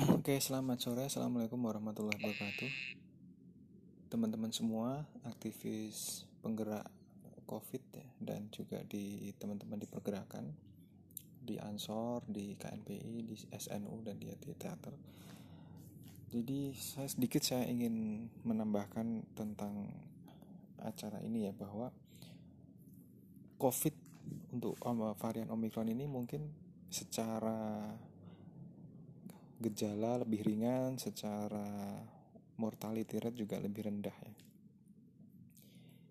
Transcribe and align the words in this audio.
Oke, 0.00 0.40
selamat 0.40 0.80
sore. 0.80 1.04
Assalamualaikum 1.04 1.60
warahmatullahi 1.60 2.16
wabarakatuh. 2.16 2.72
Teman-teman 4.08 4.48
semua, 4.48 5.04
aktivis 5.28 6.24
penggerak 6.40 6.88
COVID 7.44 7.84
ya, 7.92 8.08
dan 8.16 8.48
juga 8.48 8.80
di 8.88 9.28
teman-teman 9.36 9.76
di 9.76 9.84
pergerakan 9.84 10.56
di 11.44 11.60
Ansor, 11.60 12.24
di 12.24 12.56
KNPI, 12.56 13.28
di 13.28 13.36
SNU 13.52 14.00
dan 14.00 14.16
di, 14.16 14.32
teater. 14.56 14.96
Jadi 16.32 16.72
saya 16.72 17.04
sedikit 17.04 17.44
saya 17.44 17.68
ingin 17.68 18.24
menambahkan 18.48 19.36
tentang 19.36 19.84
acara 20.80 21.20
ini 21.20 21.44
ya 21.44 21.52
bahwa 21.52 21.92
COVID 23.60 23.94
untuk 24.56 24.80
varian 25.20 25.52
Omicron 25.52 25.92
ini 25.92 26.08
mungkin 26.08 26.48
secara 26.88 27.84
gejala 29.60 30.24
lebih 30.24 30.40
ringan, 30.40 30.96
secara 30.96 32.00
mortality 32.56 33.20
rate 33.20 33.36
juga 33.36 33.60
lebih 33.60 33.92
rendah 33.92 34.16
ya. 34.16 34.32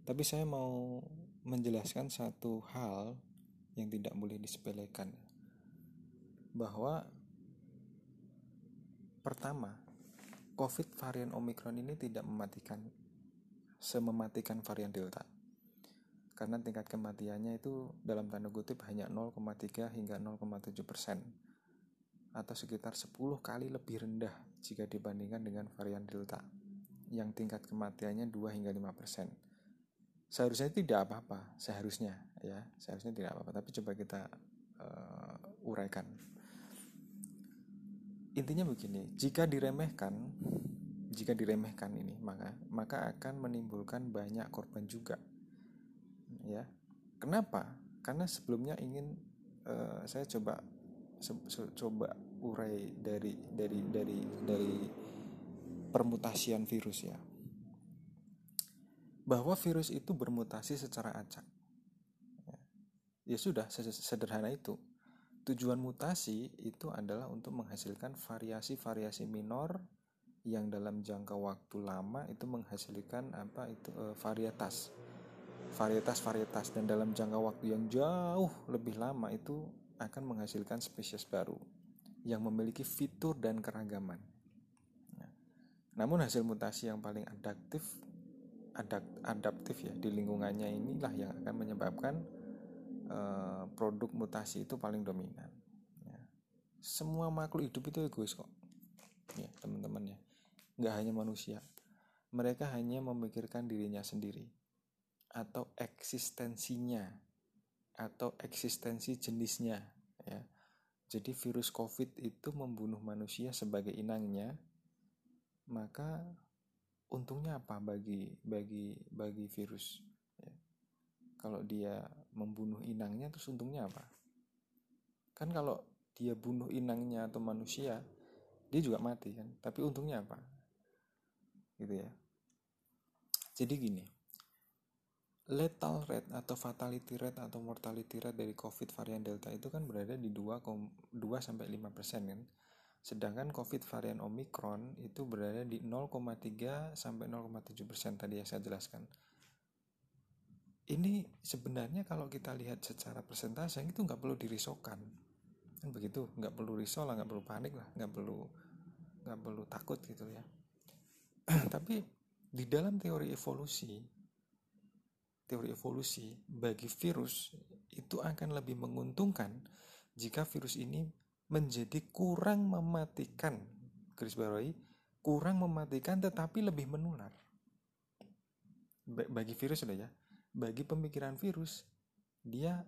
Tapi 0.06 0.22
saya 0.22 0.46
mau 0.46 1.02
menjelaskan 1.46 2.14
satu 2.14 2.62
hal 2.73 3.18
yang 3.73 3.90
tidak 3.90 4.14
boleh 4.14 4.38
disepelekan. 4.38 5.09
Bahwa 6.54 7.06
pertama, 9.22 9.78
COVID 10.58 10.98
varian 10.98 11.34
Omicron 11.34 11.78
ini 11.81 11.94
tidak 11.98 12.26
mematikan 12.26 12.81
semematikan 13.78 14.62
varian 14.62 14.94
Delta. 14.94 15.26
Karena 16.38 16.58
tingkat 16.62 16.86
kematiannya 16.90 17.58
itu 17.58 17.94
dalam 18.02 18.30
tanda 18.30 18.50
kutip 18.50 18.81
hanya 18.86 19.09
0,3 19.09 19.94
hingga 19.94 20.18
0,7 20.22 20.86
persen 20.86 21.48
atau 22.34 22.54
sekitar 22.54 22.94
10 22.94 23.16
kali 23.42 23.74
lebih 23.74 24.06
rendah 24.06 24.34
jika 24.62 24.86
dibandingkan 24.86 25.42
dengan 25.42 25.66
varian 25.74 26.06
Delta 26.06 26.40
yang 27.09 27.34
tingkat 27.34 27.66
kematiannya 27.66 28.30
2 28.30 28.56
hingga 28.56 28.70
5 28.70 28.94
persen. 28.94 29.28
Seharusnya 30.30 30.70
tidak 30.70 31.09
apa-apa, 31.09 31.58
seharusnya 31.58 32.14
ya, 32.45 32.62
seharusnya 32.78 33.09
tidak 33.18 33.34
apa-apa. 33.34 33.52
Tapi 33.62 33.70
coba 33.81 33.92
kita 33.98 34.22
uh, 34.78 35.66
uraikan. 35.66 36.06
Intinya 38.38 38.62
begini, 38.62 39.09
jika 39.18 39.50
diremehkan, 39.50 40.14
jika 41.09 41.34
diremehkan 41.34 41.98
ini 41.98 42.14
maka 42.22 42.53
maka 42.70 42.98
akan 43.18 43.42
menimbulkan 43.42 44.14
banyak 44.14 44.46
korban 44.53 44.86
juga. 44.86 45.18
Ya, 46.46 46.70
kenapa? 47.18 47.73
Karena 48.06 48.30
sebelumnya 48.30 48.78
ingin 48.78 49.18
uh, 49.66 50.06
saya 50.06 50.30
coba 50.30 50.62
coba 51.73 52.16
urai 52.44 52.95
dari 52.95 53.36
dari 53.52 53.80
dari 53.92 54.20
dari 54.45 54.73
permutasian 55.90 56.64
virus 56.64 57.00
ya. 57.04 57.18
Bahwa 59.26 59.54
virus 59.54 59.94
itu 59.94 60.14
bermutasi 60.16 60.78
secara 60.80 61.14
acak. 61.14 61.46
Ya, 63.30 63.38
sudah 63.38 63.70
sederhana 63.70 64.50
itu. 64.50 64.73
Tujuan 65.46 65.78
mutasi 65.78 66.50
itu 66.66 66.90
adalah 66.90 67.30
untuk 67.30 67.54
menghasilkan 67.54 68.18
variasi-variasi 68.18 69.30
minor 69.30 69.78
yang 70.46 70.70
dalam 70.74 71.06
jangka 71.06 71.38
waktu 71.38 71.78
lama 71.78 72.26
itu 72.26 72.50
menghasilkan 72.50 73.38
apa 73.38 73.70
itu 73.70 73.94
e, 73.94 74.18
varietas. 74.18 74.90
Varietas-varietas 75.78 76.74
dan 76.74 76.90
dalam 76.90 77.14
jangka 77.14 77.38
waktu 77.38 77.70
yang 77.70 77.86
jauh 77.86 78.50
lebih 78.66 78.98
lama 78.98 79.30
itu 79.30 79.62
akan 80.02 80.24
menghasilkan 80.26 80.81
spesies 80.81 81.22
baru 81.30 81.58
yang 82.30 82.45
memiliki 82.45 82.85
fitur 82.85 83.33
dan 83.35 83.58
keragaman. 83.58 84.22
Nah, 85.17 85.31
namun 85.97 86.22
hasil 86.22 86.45
mutasi 86.45 86.88
yang 86.88 87.02
paling 87.02 87.25
adaptif 87.25 87.81
adaptif 89.27 89.75
ya 89.83 89.91
di 89.91 90.08
lingkungannya 90.08 90.72
inilah 90.72 91.12
yang 91.12 91.31
akan 91.41 91.53
menyebabkan 91.57 92.16
uh, 93.12 93.68
produk 93.75 94.07
mutasi 94.13 94.63
itu 94.63 94.79
paling 94.79 95.03
dominan. 95.03 95.51
Ya. 96.07 96.18
Semua 96.79 97.28
makhluk 97.28 97.68
hidup 97.68 97.91
itu 97.91 98.00
egois 98.07 98.31
kok, 98.31 98.47
ya 99.35 99.50
teman-teman 99.59 100.16
ya. 100.16 100.18
Nggak 100.79 100.94
hanya 100.95 101.12
manusia, 101.12 101.59
mereka 102.31 102.72
hanya 102.72 103.03
memikirkan 103.03 103.68
dirinya 103.68 104.00
sendiri 104.00 104.47
atau 105.29 105.69
eksistensinya 105.75 107.06
atau 108.00 108.34
eksistensi 108.39 109.19
jenisnya 109.19 109.84
ya. 110.23 110.39
Jadi 111.09 111.34
virus 111.34 111.74
Covid 111.74 112.14
itu 112.22 112.53
membunuh 112.53 113.02
manusia 113.02 113.50
sebagai 113.50 113.90
inangnya, 113.90 114.53
maka 115.66 116.22
untungnya 117.09 117.58
apa 117.58 117.81
bagi 117.81 118.38
bagi 118.46 118.94
bagi 119.09 119.50
virus? 119.50 120.06
Ya. 120.38 120.53
Kalau 121.42 121.66
dia 121.66 122.06
membunuh 122.38 122.86
inangnya, 122.86 123.34
terus 123.34 123.50
untungnya 123.50 123.90
apa? 123.90 124.06
Kan 125.34 125.50
kalau 125.50 125.81
dia 126.14 126.38
bunuh 126.38 126.69
inangnya 126.69 127.25
atau 127.25 127.42
manusia, 127.42 128.06
dia 128.69 128.81
juga 128.86 129.02
mati 129.02 129.34
kan. 129.34 129.50
Tapi 129.66 129.81
untungnya 129.81 130.22
apa? 130.22 130.38
Gitu 131.81 132.06
ya. 132.06 132.09
Jadi 133.58 133.74
gini, 133.75 134.06
lethal 135.50 136.06
rate 136.06 136.30
atau 136.30 136.54
fatality 136.54 137.18
rate 137.18 137.42
atau 137.42 137.58
mortality 137.58 138.22
rate 138.22 138.38
dari 138.38 138.54
COVID 138.54 138.94
varian 138.94 139.26
Delta 139.26 139.50
itu 139.50 139.74
kan 139.74 139.82
berada 139.90 140.14
di 140.14 140.30
2, 140.30 140.62
2 140.62 141.18
sampai 141.42 141.66
5 141.66 141.90
persen 141.90 142.22
kan. 142.30 142.42
Sedangkan 143.02 143.50
COVID 143.50 143.82
varian 143.90 144.22
Omicron 144.22 144.94
itu 145.02 145.26
berada 145.26 145.66
di 145.66 145.82
0,3 145.82 146.94
sampai 146.94 147.26
0,7 147.26 147.82
persen 147.90 148.14
tadi 148.14 148.38
yang 148.38 148.46
saya 148.46 148.62
jelaskan. 148.62 149.02
Ini 150.90 151.26
sebenarnya 151.42 152.06
kalau 152.06 152.30
kita 152.30 152.54
lihat 152.54 152.86
secara 152.86 153.26
persentase 153.26 153.81
itu 153.81 154.06
nggak 154.06 154.22
perlu 154.22 154.38
dirisaukan, 154.38 155.00
kan 155.81 155.90
begitu, 155.90 156.30
nggak 156.34 156.54
perlu 156.54 156.78
risau 156.78 157.06
lah, 157.06 157.18
nggak 157.18 157.30
perlu 157.30 157.44
panik 157.46 157.74
lah, 157.78 157.88
nggak 157.94 158.10
perlu 158.10 158.38
nggak 159.26 159.40
perlu 159.42 159.64
takut 159.70 159.98
gitu 160.02 160.26
ya. 160.30 160.44
Tapi 161.74 162.02
di 162.50 162.66
dalam 162.66 162.98
teori 162.98 163.30
evolusi 163.30 164.19
teori 165.50 165.74
evolusi 165.74 166.38
bagi 166.46 166.86
virus 166.86 167.58
itu 167.98 168.22
akan 168.22 168.54
lebih 168.54 168.78
menguntungkan 168.78 169.50
jika 170.14 170.46
virus 170.46 170.78
ini 170.78 171.10
menjadi 171.50 172.06
kurang 172.14 172.70
mematikan 172.70 173.58
garis 174.14 174.38
bawahi 174.38 174.78
kurang 175.26 175.66
mematikan 175.66 176.22
tetapi 176.22 176.62
lebih 176.62 176.86
menular. 176.86 177.34
Bagi 179.10 179.58
virus 179.58 179.82
sudah 179.82 179.98
ya 179.98 180.10
bagi 180.54 180.82
pemikiran 180.86 181.38
virus 181.38 181.86
dia 182.42 182.81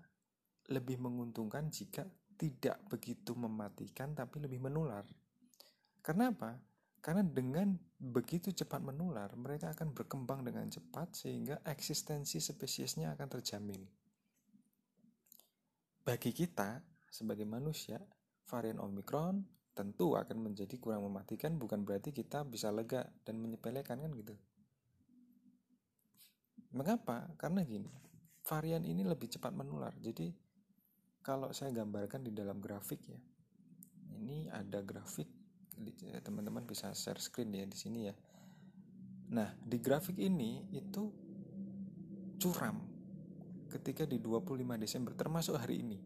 lebih 0.70 0.98
menguntungkan 1.02 1.70
jika 1.70 2.06
tidak 2.38 2.82
begitu 2.90 3.38
mematikan 3.38 4.18
tapi 4.18 4.42
lebih 4.42 4.62
menular. 4.62 5.06
Karena 6.02 6.34
apa? 6.34 6.58
Karena 7.02 7.22
dengan 7.22 7.78
begitu 8.02 8.50
cepat 8.50 8.82
menular, 8.82 9.30
mereka 9.38 9.70
akan 9.78 9.94
berkembang 9.94 10.42
dengan 10.42 10.66
cepat 10.66 11.14
sehingga 11.14 11.62
eksistensi 11.62 12.42
spesiesnya 12.42 13.14
akan 13.14 13.28
terjamin. 13.30 13.82
Bagi 16.02 16.34
kita 16.34 16.82
sebagai 17.14 17.46
manusia, 17.46 18.02
varian 18.50 18.82
Omicron 18.82 19.46
tentu 19.78 20.18
akan 20.18 20.50
menjadi 20.50 20.82
kurang 20.82 21.06
mematikan 21.06 21.62
bukan 21.62 21.86
berarti 21.86 22.10
kita 22.10 22.42
bisa 22.42 22.74
lega 22.74 23.06
dan 23.22 23.38
menyepelekan 23.38 24.02
kan 24.02 24.12
gitu. 24.18 24.34
Mengapa? 26.74 27.30
Karena 27.38 27.62
gini, 27.62 27.94
varian 28.42 28.82
ini 28.82 29.06
lebih 29.06 29.30
cepat 29.30 29.54
menular. 29.54 29.94
Jadi 30.02 30.34
kalau 31.22 31.54
saya 31.54 31.70
gambarkan 31.70 32.26
di 32.26 32.34
dalam 32.34 32.58
grafik 32.58 33.06
ya. 33.06 33.22
Ini 34.12 34.50
ada 34.50 34.82
grafik 34.82 35.41
teman-teman 36.22 36.64
bisa 36.68 36.94
share 36.94 37.20
screen 37.20 37.56
ya 37.56 37.66
di 37.66 37.78
sini 37.78 38.00
ya. 38.08 38.16
Nah, 39.32 39.56
di 39.64 39.80
grafik 39.80 40.20
ini 40.20 40.68
itu 40.76 41.08
curam 42.42 42.84
ketika 43.72 44.04
di 44.04 44.20
25 44.20 44.60
Desember 44.76 45.16
termasuk 45.16 45.56
hari 45.56 45.80
ini. 45.80 46.00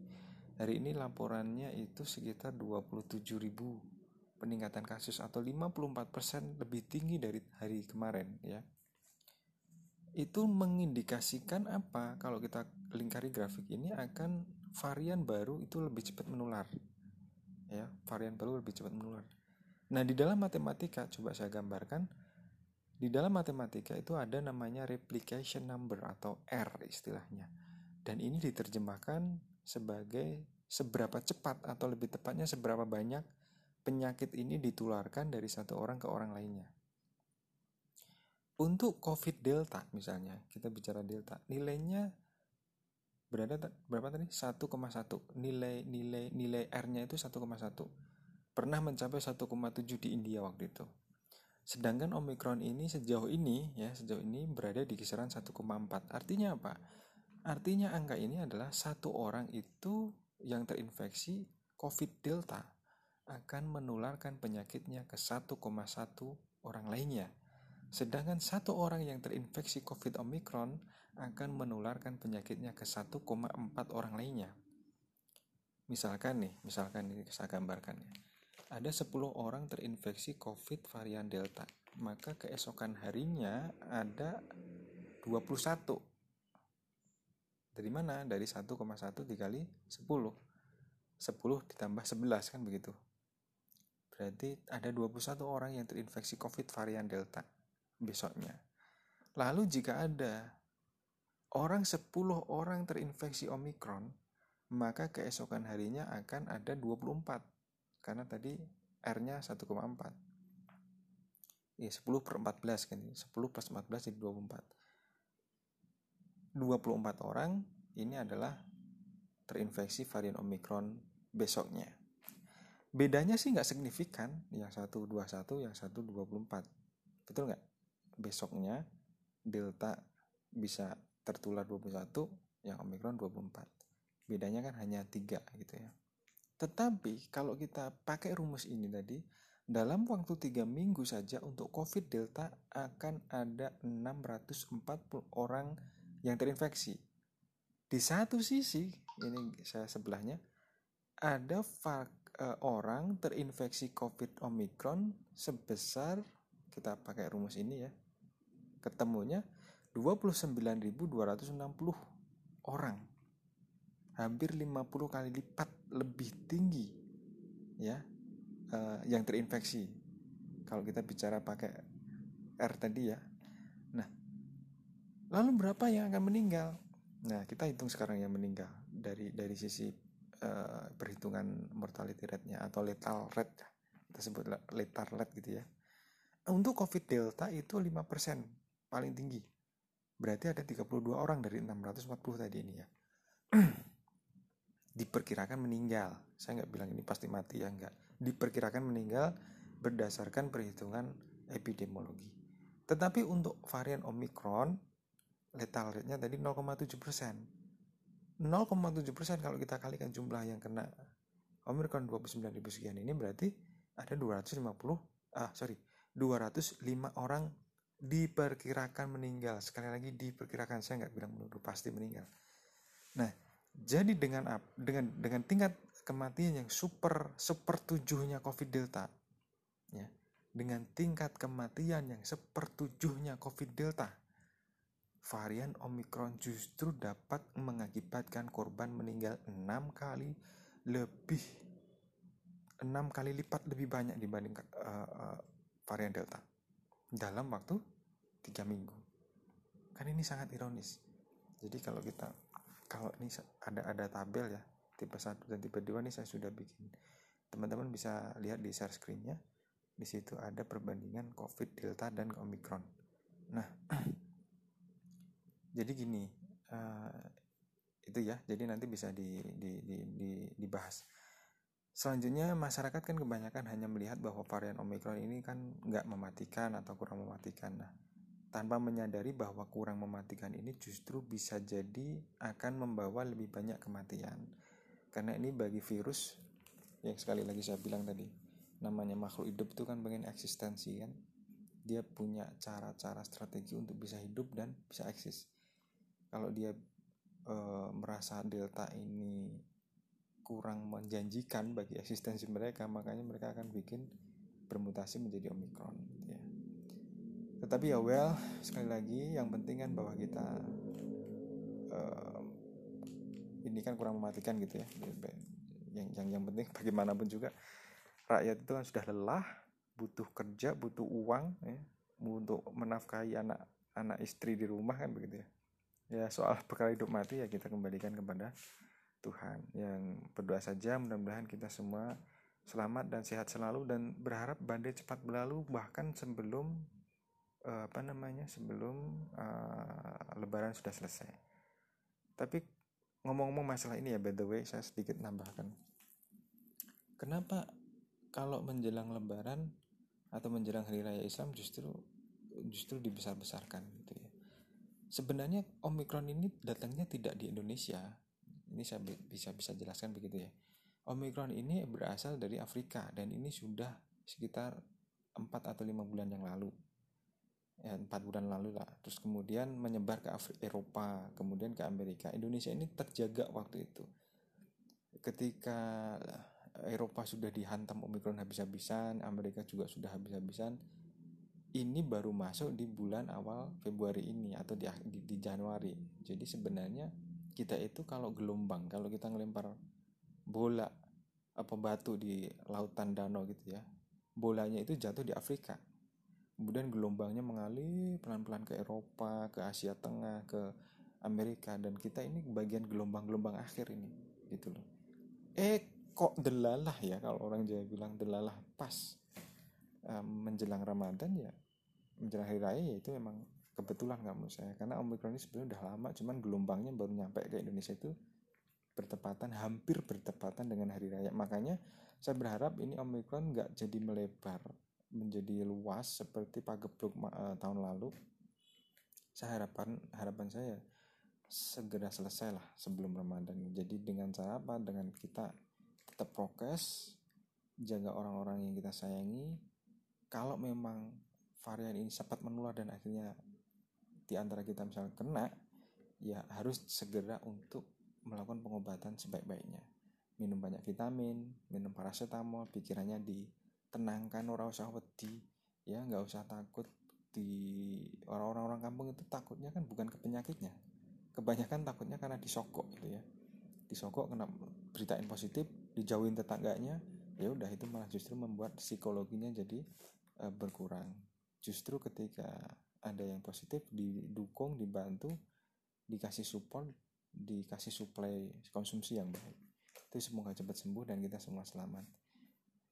Hari 0.56 0.80
ini 0.80 0.96
laporannya 0.96 1.74
itu 1.76 2.06
sekitar 2.06 2.56
27.000 2.56 4.40
peningkatan 4.40 4.84
kasus 4.84 5.20
atau 5.20 5.42
54% 5.42 6.60
lebih 6.60 6.86
tinggi 6.88 7.16
dari 7.20 7.42
hari 7.60 7.84
kemarin 7.84 8.40
ya. 8.40 8.60
Itu 10.16 10.48
mengindikasikan 10.48 11.68
apa? 11.68 12.16
Kalau 12.16 12.40
kita 12.40 12.64
lingkari 12.96 13.28
grafik 13.28 13.68
ini 13.68 13.92
akan 13.92 14.48
varian 14.72 15.24
baru 15.28 15.60
itu 15.60 15.76
lebih 15.82 16.08
cepat 16.08 16.24
menular. 16.24 16.64
Ya, 17.68 17.90
varian 18.08 18.32
baru 18.38 18.62
lebih 18.62 18.72
cepat 18.72 18.96
menular. 18.96 19.26
Nah, 19.86 20.02
di 20.02 20.18
dalam 20.18 20.42
matematika, 20.42 21.06
coba 21.06 21.30
saya 21.30 21.46
gambarkan. 21.46 22.02
Di 22.96 23.12
dalam 23.12 23.30
matematika 23.30 23.92
itu 23.92 24.16
ada 24.16 24.40
namanya 24.40 24.88
replication 24.88 25.68
number 25.68 26.02
atau 26.02 26.42
R 26.48 26.70
istilahnya. 26.88 27.46
Dan 28.02 28.18
ini 28.18 28.40
diterjemahkan 28.40 29.36
sebagai 29.62 30.42
seberapa 30.66 31.22
cepat 31.22 31.62
atau 31.62 31.86
lebih 31.86 32.10
tepatnya 32.10 32.48
seberapa 32.48 32.82
banyak 32.82 33.22
penyakit 33.86 34.34
ini 34.34 34.58
ditularkan 34.58 35.30
dari 35.30 35.46
satu 35.46 35.78
orang 35.78 36.02
ke 36.02 36.10
orang 36.10 36.34
lainnya. 36.34 36.66
Untuk 38.56 38.98
COVID 38.98 39.44
Delta 39.44 39.84
misalnya, 39.92 40.40
kita 40.48 40.72
bicara 40.72 41.04
Delta, 41.04 41.38
nilainya 41.52 42.08
berada 43.28 43.70
berapa 43.86 44.08
tadi? 44.08 44.26
1,1. 44.32 45.36
Nilai 45.36 45.84
nilai 45.84 46.32
nilai 46.32 46.64
R-nya 46.72 47.04
itu 47.04 47.20
1,1. 47.20 48.15
Pernah 48.56 48.80
mencapai 48.80 49.20
1,7 49.20 50.00
di 50.00 50.16
India 50.16 50.40
waktu 50.40 50.72
itu. 50.72 50.88
Sedangkan 51.60 52.16
Omicron 52.16 52.64
ini 52.64 52.88
sejauh 52.88 53.28
ini 53.28 53.76
ya, 53.76 53.92
sejauh 53.92 54.24
ini 54.24 54.48
berada 54.48 54.80
di 54.80 54.96
kisaran 54.96 55.28
1,4. 55.28 55.52
Artinya 56.08 56.56
apa? 56.56 56.80
Artinya 57.44 57.92
angka 57.92 58.16
ini 58.16 58.40
adalah 58.40 58.72
satu 58.72 59.12
orang 59.12 59.52
itu 59.52 60.08
yang 60.40 60.64
terinfeksi 60.64 61.44
COVID 61.76 62.24
Delta 62.24 62.64
akan 63.28 63.68
menularkan 63.68 64.40
penyakitnya 64.40 65.04
ke 65.04 65.20
1,1 65.20 65.60
orang 66.64 66.86
lainnya. 66.88 67.28
Sedangkan 67.92 68.40
satu 68.40 68.72
orang 68.72 69.04
yang 69.04 69.20
terinfeksi 69.20 69.84
COVID 69.84 70.16
Omicron 70.16 70.80
akan 71.20 71.50
menularkan 71.52 72.16
penyakitnya 72.16 72.72
ke 72.72 72.88
1,4 72.88 73.20
orang 73.92 74.14
lainnya. 74.16 74.50
Misalkan 75.86 76.40
nih, 76.42 76.54
misalkan 76.66 77.12
ini 77.12 77.22
saya 77.30 77.46
gambarkan 77.46 78.00
ya. 78.00 78.25
Ada 78.66 78.90
10 78.90 79.14
orang 79.38 79.70
terinfeksi 79.70 80.34
COVID 80.34 80.90
varian 80.90 81.30
Delta, 81.30 81.62
maka 82.02 82.34
keesokan 82.34 82.98
harinya 82.98 83.70
ada 83.86 84.42
21. 85.22 86.02
Dari 87.70 87.90
mana? 87.94 88.26
Dari 88.26 88.42
1,1 88.42 89.22
dikali 89.22 89.62
10. 89.62 90.02
10 90.02 91.70
ditambah 91.70 92.04
11 92.04 92.52
kan 92.52 92.60
begitu. 92.66 92.90
Berarti 94.10 94.58
ada 94.66 94.90
21 94.90 95.46
orang 95.46 95.78
yang 95.78 95.86
terinfeksi 95.86 96.34
COVID 96.34 96.66
varian 96.74 97.06
Delta 97.06 97.46
besoknya. 98.02 98.58
Lalu 99.36 99.68
jika 99.68 100.02
ada 100.02 100.56
orang 101.54 101.86
10 101.86 102.02
orang 102.50 102.82
terinfeksi 102.88 103.46
Omikron, 103.46 104.10
maka 104.74 105.14
keesokan 105.14 105.68
harinya 105.70 106.08
akan 106.10 106.50
ada 106.50 106.74
24. 106.74 107.55
Karena 108.06 108.22
tadi 108.22 108.54
R-nya 109.02 109.42
1,4. 109.42 109.66
Ya, 111.82 111.90
10 111.90 112.22
per 112.22 112.38
14 112.38 112.86
kan. 112.86 113.02
10 113.02 113.34
plus 113.34 113.66
14 113.74 114.06
jadi 114.06 114.18
24. 114.22 114.62
24 116.54 117.26
orang 117.26 117.66
ini 117.98 118.14
adalah 118.14 118.54
terinfeksi 119.50 120.06
varian 120.06 120.38
Omikron 120.38 120.94
besoknya. 121.34 121.90
Bedanya 122.94 123.34
sih 123.36 123.50
nggak 123.52 123.66
signifikan, 123.66 124.46
yang 124.54 124.70
satu 124.72 125.04
21, 125.04 125.68
yang 125.68 125.74
satu 125.74 126.00
24. 126.00 126.64
Betul 127.28 127.52
nggak? 127.52 127.76
besoknya 128.16 128.88
delta 129.44 130.00
bisa 130.48 130.96
tertular 131.22 131.68
21 131.68 132.08
yang 132.64 132.80
omikron 132.80 133.20
24 133.20 133.68
bedanya 134.26 134.64
kan 134.64 134.74
hanya 134.82 135.04
tiga 135.06 135.44
gitu 135.54 135.76
ya 135.76 135.92
tetapi 136.56 137.28
kalau 137.28 137.52
kita 137.52 137.92
pakai 138.04 138.32
rumus 138.32 138.64
ini 138.64 138.88
tadi 138.88 139.20
dalam 139.66 140.06
waktu 140.06 140.38
tiga 140.38 140.62
minggu 140.62 141.02
saja 141.02 141.42
untuk 141.42 141.74
COVID 141.74 142.06
Delta 142.06 142.46
akan 142.70 143.26
ada 143.28 143.74
640 143.82 144.78
orang 145.34 145.74
yang 146.22 146.38
terinfeksi. 146.38 146.94
Di 147.86 147.98
satu 147.98 148.38
sisi, 148.38 148.86
ini 149.26 149.58
saya 149.66 149.90
sebelahnya, 149.90 150.38
ada 151.18 151.62
uh, 151.62 152.06
orang 152.62 153.18
terinfeksi 153.18 153.90
COVID 153.90 154.38
Omicron 154.46 155.10
sebesar, 155.34 156.22
kita 156.70 156.94
pakai 157.02 157.26
rumus 157.26 157.58
ini 157.58 157.82
ya, 157.82 157.90
ketemunya 158.78 159.42
29.260 159.98 160.94
orang 162.70 163.15
hampir 164.16 164.56
50 164.56 164.86
kali 164.88 165.28
lipat 165.32 165.70
lebih 165.92 166.30
tinggi 166.48 166.88
ya 167.76 168.00
uh, 168.72 169.00
yang 169.04 169.22
terinfeksi 169.22 169.88
kalau 170.64 170.82
kita 170.82 171.04
bicara 171.04 171.44
pakai 171.44 171.70
R 172.56 172.72
tadi 172.80 173.02
ya 173.12 173.18
nah 173.92 174.08
lalu 175.32 175.50
berapa 175.60 175.92
yang 175.92 176.08
akan 176.08 176.22
meninggal 176.32 176.80
nah 177.28 177.44
kita 177.44 177.68
hitung 177.68 177.92
sekarang 177.92 178.24
yang 178.24 178.32
meninggal 178.32 178.70
dari 178.88 179.32
dari 179.32 179.52
sisi 179.52 179.92
uh, 180.40 180.88
perhitungan 180.96 181.72
mortality 181.76 182.24
rate-nya 182.24 182.64
atau 182.64 182.80
lethal 182.80 183.28
rate 183.36 183.60
kita 184.08 184.20
sebut 184.24 184.48
lethal 184.72 185.08
rate 185.12 185.32
gitu 185.36 185.60
ya 185.60 185.64
untuk 186.46 186.78
COVID 186.78 187.04
Delta 187.10 187.50
itu 187.50 187.74
5% 187.82 187.90
paling 188.86 189.12
tinggi. 189.18 189.42
Berarti 190.14 190.54
ada 190.54 190.62
32 190.62 190.86
orang 191.10 191.42
dari 191.42 191.58
640 191.58 192.06
tadi 192.38 192.58
ini 192.62 192.74
ya. 192.78 192.86
Diperkirakan 194.96 195.60
meninggal. 195.60 196.16
Saya 196.40 196.64
nggak 196.64 196.70
bilang 196.72 196.88
ini 196.88 197.04
pasti 197.04 197.28
mati 197.28 197.60
ya 197.60 197.68
nggak. 197.68 198.16
Diperkirakan 198.16 198.82
meninggal 198.82 199.36
berdasarkan 199.76 200.48
perhitungan 200.48 201.12
epidemiologi. 201.52 202.32
Tetapi 202.88 203.20
untuk 203.20 203.60
varian 203.68 204.00
Omicron 204.08 204.72
lethal 205.56 205.92
rate-nya 205.92 206.16
tadi 206.16 206.40
0,7 206.40 206.96
persen. 206.96 207.34
0,7 208.40 209.16
persen 209.16 209.40
kalau 209.40 209.56
kita 209.56 209.80
kalikan 209.80 210.12
jumlah 210.12 210.44
yang 210.44 210.60
kena 210.60 210.84
Omicron 211.66 212.04
29 212.06 212.52
ribu 212.52 212.68
sekian 212.68 213.00
ini 213.00 213.10
berarti 213.16 213.48
ada 213.96 214.12
250 214.12 214.60
ah 215.40 215.50
sorry 215.56 215.74
205 216.12 216.84
orang 217.16 217.48
diperkirakan 217.96 219.16
meninggal 219.16 219.64
sekali 219.64 219.88
lagi 219.88 220.12
diperkirakan 220.12 220.84
saya 220.84 221.04
nggak 221.04 221.14
bilang 221.16 221.32
menurut 221.32 221.58
pasti 221.64 221.88
meninggal 221.88 222.28
nah 223.16 223.32
jadi 223.84 224.12
dengan 224.16 224.60
dengan 224.78 225.10
dengan 225.18 225.42
tingkat 225.44 225.76
kematian 226.06 226.64
yang 226.64 226.68
super 226.70 227.34
super 227.36 227.82
tujuhnya 227.82 228.40
covid 228.40 228.68
delta 228.70 229.10
ya 229.92 230.06
dengan 230.54 230.86
tingkat 230.94 231.34
kematian 231.36 232.16
yang 232.16 232.22
sepertujuhnya 232.22 233.36
covid 233.36 233.70
delta 233.74 234.08
varian 235.26 235.74
omikron 235.82 236.38
justru 236.38 236.94
dapat 236.94 237.42
mengakibatkan 237.58 238.46
korban 238.54 238.94
meninggal 238.94 239.36
enam 239.50 239.90
kali 239.90 240.30
lebih 240.86 241.42
enam 242.86 243.10
kali 243.10 243.34
lipat 243.34 243.66
lebih 243.66 243.90
banyak 243.90 244.16
dibanding 244.22 244.54
uh, 244.78 245.08
uh, 245.08 245.38
varian 245.82 246.14
delta 246.14 246.38
dalam 247.10 247.50
waktu 247.50 247.78
tiga 248.46 248.62
minggu. 248.62 248.94
Kan 249.96 250.06
ini 250.06 250.22
sangat 250.22 250.52
ironis. 250.52 251.02
Jadi 251.58 251.78
kalau 251.80 252.04
kita 252.04 252.30
kalau 252.86 253.10
ini 253.18 253.30
ada 253.62 253.82
ada 253.86 254.04
tabel 254.10 254.56
ya 254.56 254.62
tipe 254.96 255.18
1 255.18 255.44
dan 255.46 255.58
tipe 255.60 255.78
2 255.82 256.02
ini 256.02 256.10
saya 256.10 256.24
sudah 256.26 256.48
bikin. 256.50 256.88
Teman-teman 257.52 257.92
bisa 257.92 258.34
lihat 258.42 258.58
di 258.62 258.72
share 258.72 258.94
screennya. 258.94 259.36
Di 259.96 260.04
situ 260.04 260.36
ada 260.36 260.60
perbandingan 260.60 261.32
covid 261.32 261.72
delta 261.72 262.12
dan 262.12 262.28
omikron 262.36 262.84
nah 263.46 263.62
jadi 265.78 265.92
gini 265.94 266.26
uh, 266.74 267.14
itu 268.06 268.22
ya. 268.22 268.38
Jadi 268.46 268.62
nanti 268.70 268.86
bisa 268.86 269.10
di, 269.10 269.42
di, 269.42 269.82
di, 269.82 269.96
di, 270.14 270.30
dibahas. 270.54 271.02
Selanjutnya 271.90 272.54
masyarakat 272.54 273.02
kan 273.02 273.16
kebanyakan 273.18 273.66
hanya 273.72 273.88
melihat 273.90 274.20
bahwa 274.20 274.46
varian 274.46 274.78
Omicron 274.78 275.18
ini 275.18 275.42
kan 275.42 275.58
nggak 275.82 276.06
mematikan 276.06 276.76
atau 276.78 276.94
kurang 276.94 277.24
mematikan. 277.24 277.74
Nah, 277.74 277.90
tanpa 278.56 278.80
menyadari 278.80 279.36
bahwa 279.36 279.68
kurang 279.68 280.00
mematikan 280.00 280.48
ini 280.56 280.80
justru 280.80 281.20
bisa 281.20 281.60
jadi 281.60 282.24
akan 282.40 282.88
membawa 282.88 283.20
lebih 283.28 283.52
banyak 283.52 283.76
kematian. 283.76 284.48
Karena 285.12 285.36
ini 285.36 285.52
bagi 285.52 285.84
virus 285.84 286.40
yang 287.04 287.20
sekali 287.20 287.44
lagi 287.44 287.60
saya 287.60 287.76
bilang 287.76 288.08
tadi, 288.08 288.24
namanya 288.80 289.12
makhluk 289.12 289.52
hidup 289.52 289.76
itu 289.76 289.84
kan 289.84 290.00
pengen 290.00 290.24
eksistensi 290.24 290.96
kan. 290.96 291.12
Dia 291.84 292.00
punya 292.00 292.48
cara-cara 292.56 293.20
strategi 293.28 293.76
untuk 293.76 294.00
bisa 294.00 294.16
hidup 294.24 294.48
dan 294.56 294.72
bisa 294.88 295.04
eksis. 295.04 295.44
Kalau 296.32 296.48
dia 296.48 296.72
e, 297.44 297.56
merasa 297.92 298.40
delta 298.40 298.88
ini 298.96 299.52
kurang 300.40 300.88
menjanjikan 300.88 301.76
bagi 301.76 302.00
eksistensi 302.00 302.48
mereka 302.48 302.88
makanya 302.88 303.20
mereka 303.20 303.52
akan 303.52 303.68
bikin 303.68 304.08
bermutasi 304.64 305.20
menjadi 305.20 305.52
omikron 305.52 306.00
gitu 306.08 306.32
ya 306.32 306.55
tetapi 307.60 307.92
ya 307.92 307.98
well 307.98 308.36
sekali 308.60 308.88
lagi 308.88 309.20
yang 309.36 309.48
penting 309.48 309.80
kan 309.80 309.90
bahwa 309.96 310.12
kita 310.12 310.46
uh, 311.92 312.40
ini 313.66 313.80
kan 313.82 313.98
kurang 313.98 314.20
mematikan 314.20 314.56
gitu 314.62 314.78
ya. 314.78 314.86
Yang 315.96 316.08
yang 316.16 316.28
yang 316.38 316.44
penting 316.44 316.66
bagaimanapun 316.70 317.26
juga 317.26 317.50
rakyat 318.28 318.56
itu 318.62 318.72
kan 318.72 318.84
sudah 318.84 319.04
lelah 319.10 319.46
butuh 319.96 320.28
kerja 320.36 320.76
butuh 320.76 321.04
uang 321.04 321.44
ya. 321.64 321.76
Untuk 322.16 322.64
menafkahi 322.72 323.36
anak 323.36 323.60
anak 323.92 324.18
istri 324.24 324.56
di 324.56 324.64
rumah 324.64 324.96
kan 324.96 325.12
begitu 325.12 325.40
ya. 325.40 325.46
Ya 326.06 326.26
soal 326.30 326.62
perkara 326.64 326.94
hidup 326.94 327.10
mati 327.10 327.42
ya 327.42 327.50
kita 327.50 327.66
kembalikan 327.66 328.14
kepada 328.14 328.54
Tuhan. 329.24 329.58
Yang 329.74 330.00
berdoa 330.36 330.60
saja 330.62 331.00
mudah-mudahan 331.00 331.48
kita 331.50 331.66
semua 331.66 332.14
selamat 332.66 333.06
dan 333.10 333.22
sehat 333.22 333.46
selalu 333.46 333.86
dan 333.86 334.10
berharap 334.14 334.58
badai 334.58 334.94
cepat 334.94 335.22
berlalu 335.22 335.62
bahkan 335.70 336.10
sebelum 336.14 336.74
uh, 337.66 337.90
apa 337.90 338.00
namanya 338.00 338.46
sebelum 338.46 339.26
uh, 339.34 340.38
lebaran 340.38 340.72
sudah 340.72 340.94
selesai. 340.94 341.30
Tapi 342.38 342.62
ngomong-ngomong 343.26 343.66
masalah 343.66 343.98
ini 343.98 344.14
ya 344.14 344.22
by 344.22 344.32
the 344.32 344.46
way 344.46 344.62
saya 344.62 344.80
sedikit 344.86 345.18
nambahkan. 345.18 345.66
Kenapa 347.18 347.66
kalau 348.30 348.62
menjelang 348.62 349.10
lebaran 349.10 349.72
atau 350.30 350.48
menjelang 350.52 350.86
hari 350.86 351.02
raya 351.02 351.22
Islam 351.24 351.56
justru 351.56 351.90
justru 352.70 353.02
dibesar-besarkan 353.02 353.82
gitu 354.04 354.14
ya? 354.14 354.30
Sebenarnya 355.10 355.64
omikron 355.82 356.28
ini 356.30 356.52
datangnya 356.60 357.08
tidak 357.08 357.34
di 357.40 357.50
Indonesia. 357.50 358.00
Ini 358.66 358.82
saya 358.82 359.00
bisa 359.02 359.54
bisa 359.56 359.72
jelaskan 359.72 360.12
begitu 360.12 360.44
ya. 360.44 360.50
Omikron 361.06 361.54
ini 361.54 361.86
berasal 361.86 362.36
dari 362.36 362.58
Afrika 362.58 363.08
dan 363.14 363.30
ini 363.30 363.48
sudah 363.48 363.94
sekitar 364.26 364.74
4 365.38 365.46
atau 365.72 365.86
lima 365.86 366.02
bulan 366.02 366.26
yang 366.26 366.42
lalu 366.42 366.66
ya 367.82 367.94
empat 367.96 368.20
bulan 368.24 368.48
lalu 368.48 368.76
lah. 368.76 368.88
Terus 369.04 369.20
kemudian 369.20 369.72
menyebar 369.76 370.24
ke 370.24 370.30
Afrika, 370.32 370.68
Eropa 370.68 371.28
kemudian 371.36 371.72
ke 371.76 371.82
Amerika. 371.84 372.32
Indonesia 372.32 372.72
ini 372.72 372.88
terjaga 372.88 373.48
waktu 373.52 373.84
itu. 373.84 374.04
Ketika 375.20 375.78
Eropa 376.86 377.24
sudah 377.24 377.48
dihantam 377.48 378.04
Omikron 378.04 378.36
habis-habisan 378.36 379.24
Amerika 379.24 379.64
juga 379.64 379.88
sudah 379.88 380.12
habis-habisan 380.12 380.76
ini 381.76 382.00
baru 382.00 382.32
masuk 382.32 382.72
di 382.72 382.88
bulan 382.88 383.28
awal 383.28 383.72
Februari 383.84 384.24
ini 384.28 384.56
atau 384.56 384.76
di, 384.76 384.88
di, 385.04 385.20
di 385.24 385.36
Januari. 385.40 385.92
Jadi 386.24 386.44
sebenarnya 386.44 387.08
kita 387.56 387.80
itu 387.80 388.04
kalau 388.04 388.36
gelombang 388.36 388.84
kalau 388.92 389.08
kita 389.08 389.32
ngelempar 389.32 389.72
bola 390.44 390.84
apa 391.56 391.74
batu 391.80 392.20
di 392.20 392.44
lautan 392.68 393.16
danau 393.16 393.48
gitu 393.48 393.72
ya 393.72 393.80
bolanya 394.36 394.84
itu 394.84 394.92
jatuh 394.92 395.24
di 395.24 395.32
Afrika 395.32 395.80
kemudian 396.56 396.88
gelombangnya 396.88 397.44
mengalir 397.44 398.16
pelan-pelan 398.24 398.64
ke 398.64 398.80
Eropa 398.80 399.52
ke 399.52 399.60
Asia 399.60 399.92
Tengah 399.92 400.48
ke 400.48 400.72
Amerika. 401.22 401.76
Dan 401.76 401.94
kita 402.00 402.24
ini 402.24 402.40
bagian 402.40 402.88
gelombang-gelombang 402.88 403.60
akhir 403.60 403.92
ini 403.92 404.08
gitu 404.48 404.72
loh. 404.72 404.84
Eh 405.56 406.10
kok 406.16 406.40
delalah 406.40 406.96
ya 407.04 407.20
kalau 407.20 407.44
orang 407.44 407.68
Jawa 407.68 407.84
bilang 407.84 408.16
delalah 408.16 408.56
pas 408.80 409.20
um, 410.08 410.48
menjelang 410.48 410.80
Ramadan 410.80 411.28
ya 411.36 411.52
menjelang 412.16 412.48
hari 412.48 412.60
raya 412.64 412.80
ya 412.80 412.96
itu 412.96 413.12
memang 413.12 413.44
kebetulan 413.76 414.24
nggak 414.24 414.36
menurut 414.36 414.54
saya. 414.56 414.72
Karena 414.80 414.96
Omikron 414.96 415.36
ini 415.36 415.40
sebenarnya 415.40 415.76
udah 415.76 415.80
lama 415.92 416.08
cuman 416.16 416.36
gelombangnya 416.40 416.92
baru 416.96 417.12
nyampe 417.12 417.44
ke 417.52 417.60
Indonesia 417.60 417.92
itu 417.92 418.16
bertepatan 418.96 419.52
hampir 419.52 420.00
bertepatan 420.00 420.72
dengan 420.72 420.96
hari 420.96 421.12
raya. 421.12 421.28
Makanya 421.36 421.76
saya 422.16 422.32
berharap 422.32 422.80
ini 422.80 422.96
Omikron 422.96 423.52
nggak 423.52 423.76
jadi 423.76 423.98
melebar 424.00 424.64
menjadi 425.16 425.64
luas 425.64 426.20
seperti 426.20 426.60
pagebluk 426.60 427.16
uh, 427.32 427.56
tahun 427.56 427.80
lalu 427.80 428.12
saya 429.36 429.60
harapan 429.60 430.00
harapan 430.16 430.48
saya 430.48 430.80
segera 431.46 432.10
selesai 432.10 432.56
lah 432.56 432.66
sebelum 432.74 433.14
Ramadan. 433.14 433.54
Jadi 433.70 434.00
dengan 434.02 434.32
cara 434.32 434.58
apa? 434.58 434.80
Dengan 434.82 435.12
kita 435.14 435.52
tetap 436.08 436.32
prokes 436.32 437.14
jaga 437.76 438.16
orang-orang 438.16 438.64
yang 438.64 438.72
kita 438.74 438.90
sayangi. 438.90 439.54
Kalau 440.32 440.58
memang 440.58 441.12
varian 441.62 441.94
ini 441.94 442.10
cepat 442.10 442.42
menular 442.42 442.74
dan 442.74 442.90
akhirnya 442.90 443.36
di 444.26 444.34
antara 444.34 444.66
kita 444.66 444.82
misalnya 444.82 445.14
kena 445.14 445.46
ya 446.18 446.42
harus 446.56 446.82
segera 446.88 447.38
untuk 447.46 447.86
melakukan 448.26 448.58
pengobatan 448.64 449.14
sebaik-baiknya. 449.14 449.84
Minum 450.40 450.58
banyak 450.58 450.82
vitamin 450.82 451.46
minum 451.70 451.92
paracetamol 451.94 452.72
pikirannya 452.74 453.22
di 453.22 453.44
tenangkan 453.96 454.44
orang 454.52 454.68
usah 454.68 454.92
wedi. 454.92 455.40
Ya 455.88 456.04
nggak 456.04 456.22
usah 456.28 456.44
takut 456.44 456.84
di 457.32 457.48
orang-orang 458.28 458.80
kampung 458.84 459.08
itu 459.08 459.24
takutnya 459.24 459.72
kan 459.72 459.88
bukan 459.88 460.12
ke 460.12 460.20
penyakitnya. 460.20 460.72
Kebanyakan 461.32 461.88
takutnya 461.88 462.20
karena 462.20 462.36
disokok 462.36 462.92
gitu 462.92 463.16
ya. 463.16 463.22
Disokok 463.88 464.36
kena 464.36 464.44
beritain 464.92 465.24
positif 465.24 465.64
dijauhin 465.96 466.36
tetangganya 466.36 467.00
ya 467.36 467.52
udah 467.52 467.68
itu 467.68 467.84
malah 467.84 468.08
justru 468.08 468.32
membuat 468.36 468.76
psikologinya 468.76 469.48
jadi 469.52 469.80
uh, 470.44 470.52
berkurang. 470.52 471.08
Justru 471.64 471.96
ketika 471.96 472.48
ada 473.00 473.24
yang 473.24 473.40
positif 473.40 473.84
didukung 473.88 474.76
dibantu 474.76 475.36
dikasih 476.04 476.44
support 476.44 476.88
dikasih 477.36 477.92
suplai 477.92 478.48
konsumsi 478.72 479.20
yang 479.20 479.28
baik. 479.28 479.56
Itu 480.08 480.18
semoga 480.24 480.56
cepat 480.56 480.76
sembuh 480.80 481.04
dan 481.04 481.20
kita 481.20 481.36
semua 481.36 481.68
selamat 481.68 482.25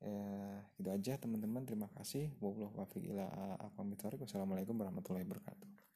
ya 0.05 0.61
gitu 0.77 0.89
aja 0.93 1.13
teman-teman. 1.17 1.65
Terima 1.65 1.89
kasih. 1.97 2.29
Wassalamualaikum 4.21 4.77
warahmatullahi 4.77 5.25
wabarakatuh 5.25 5.94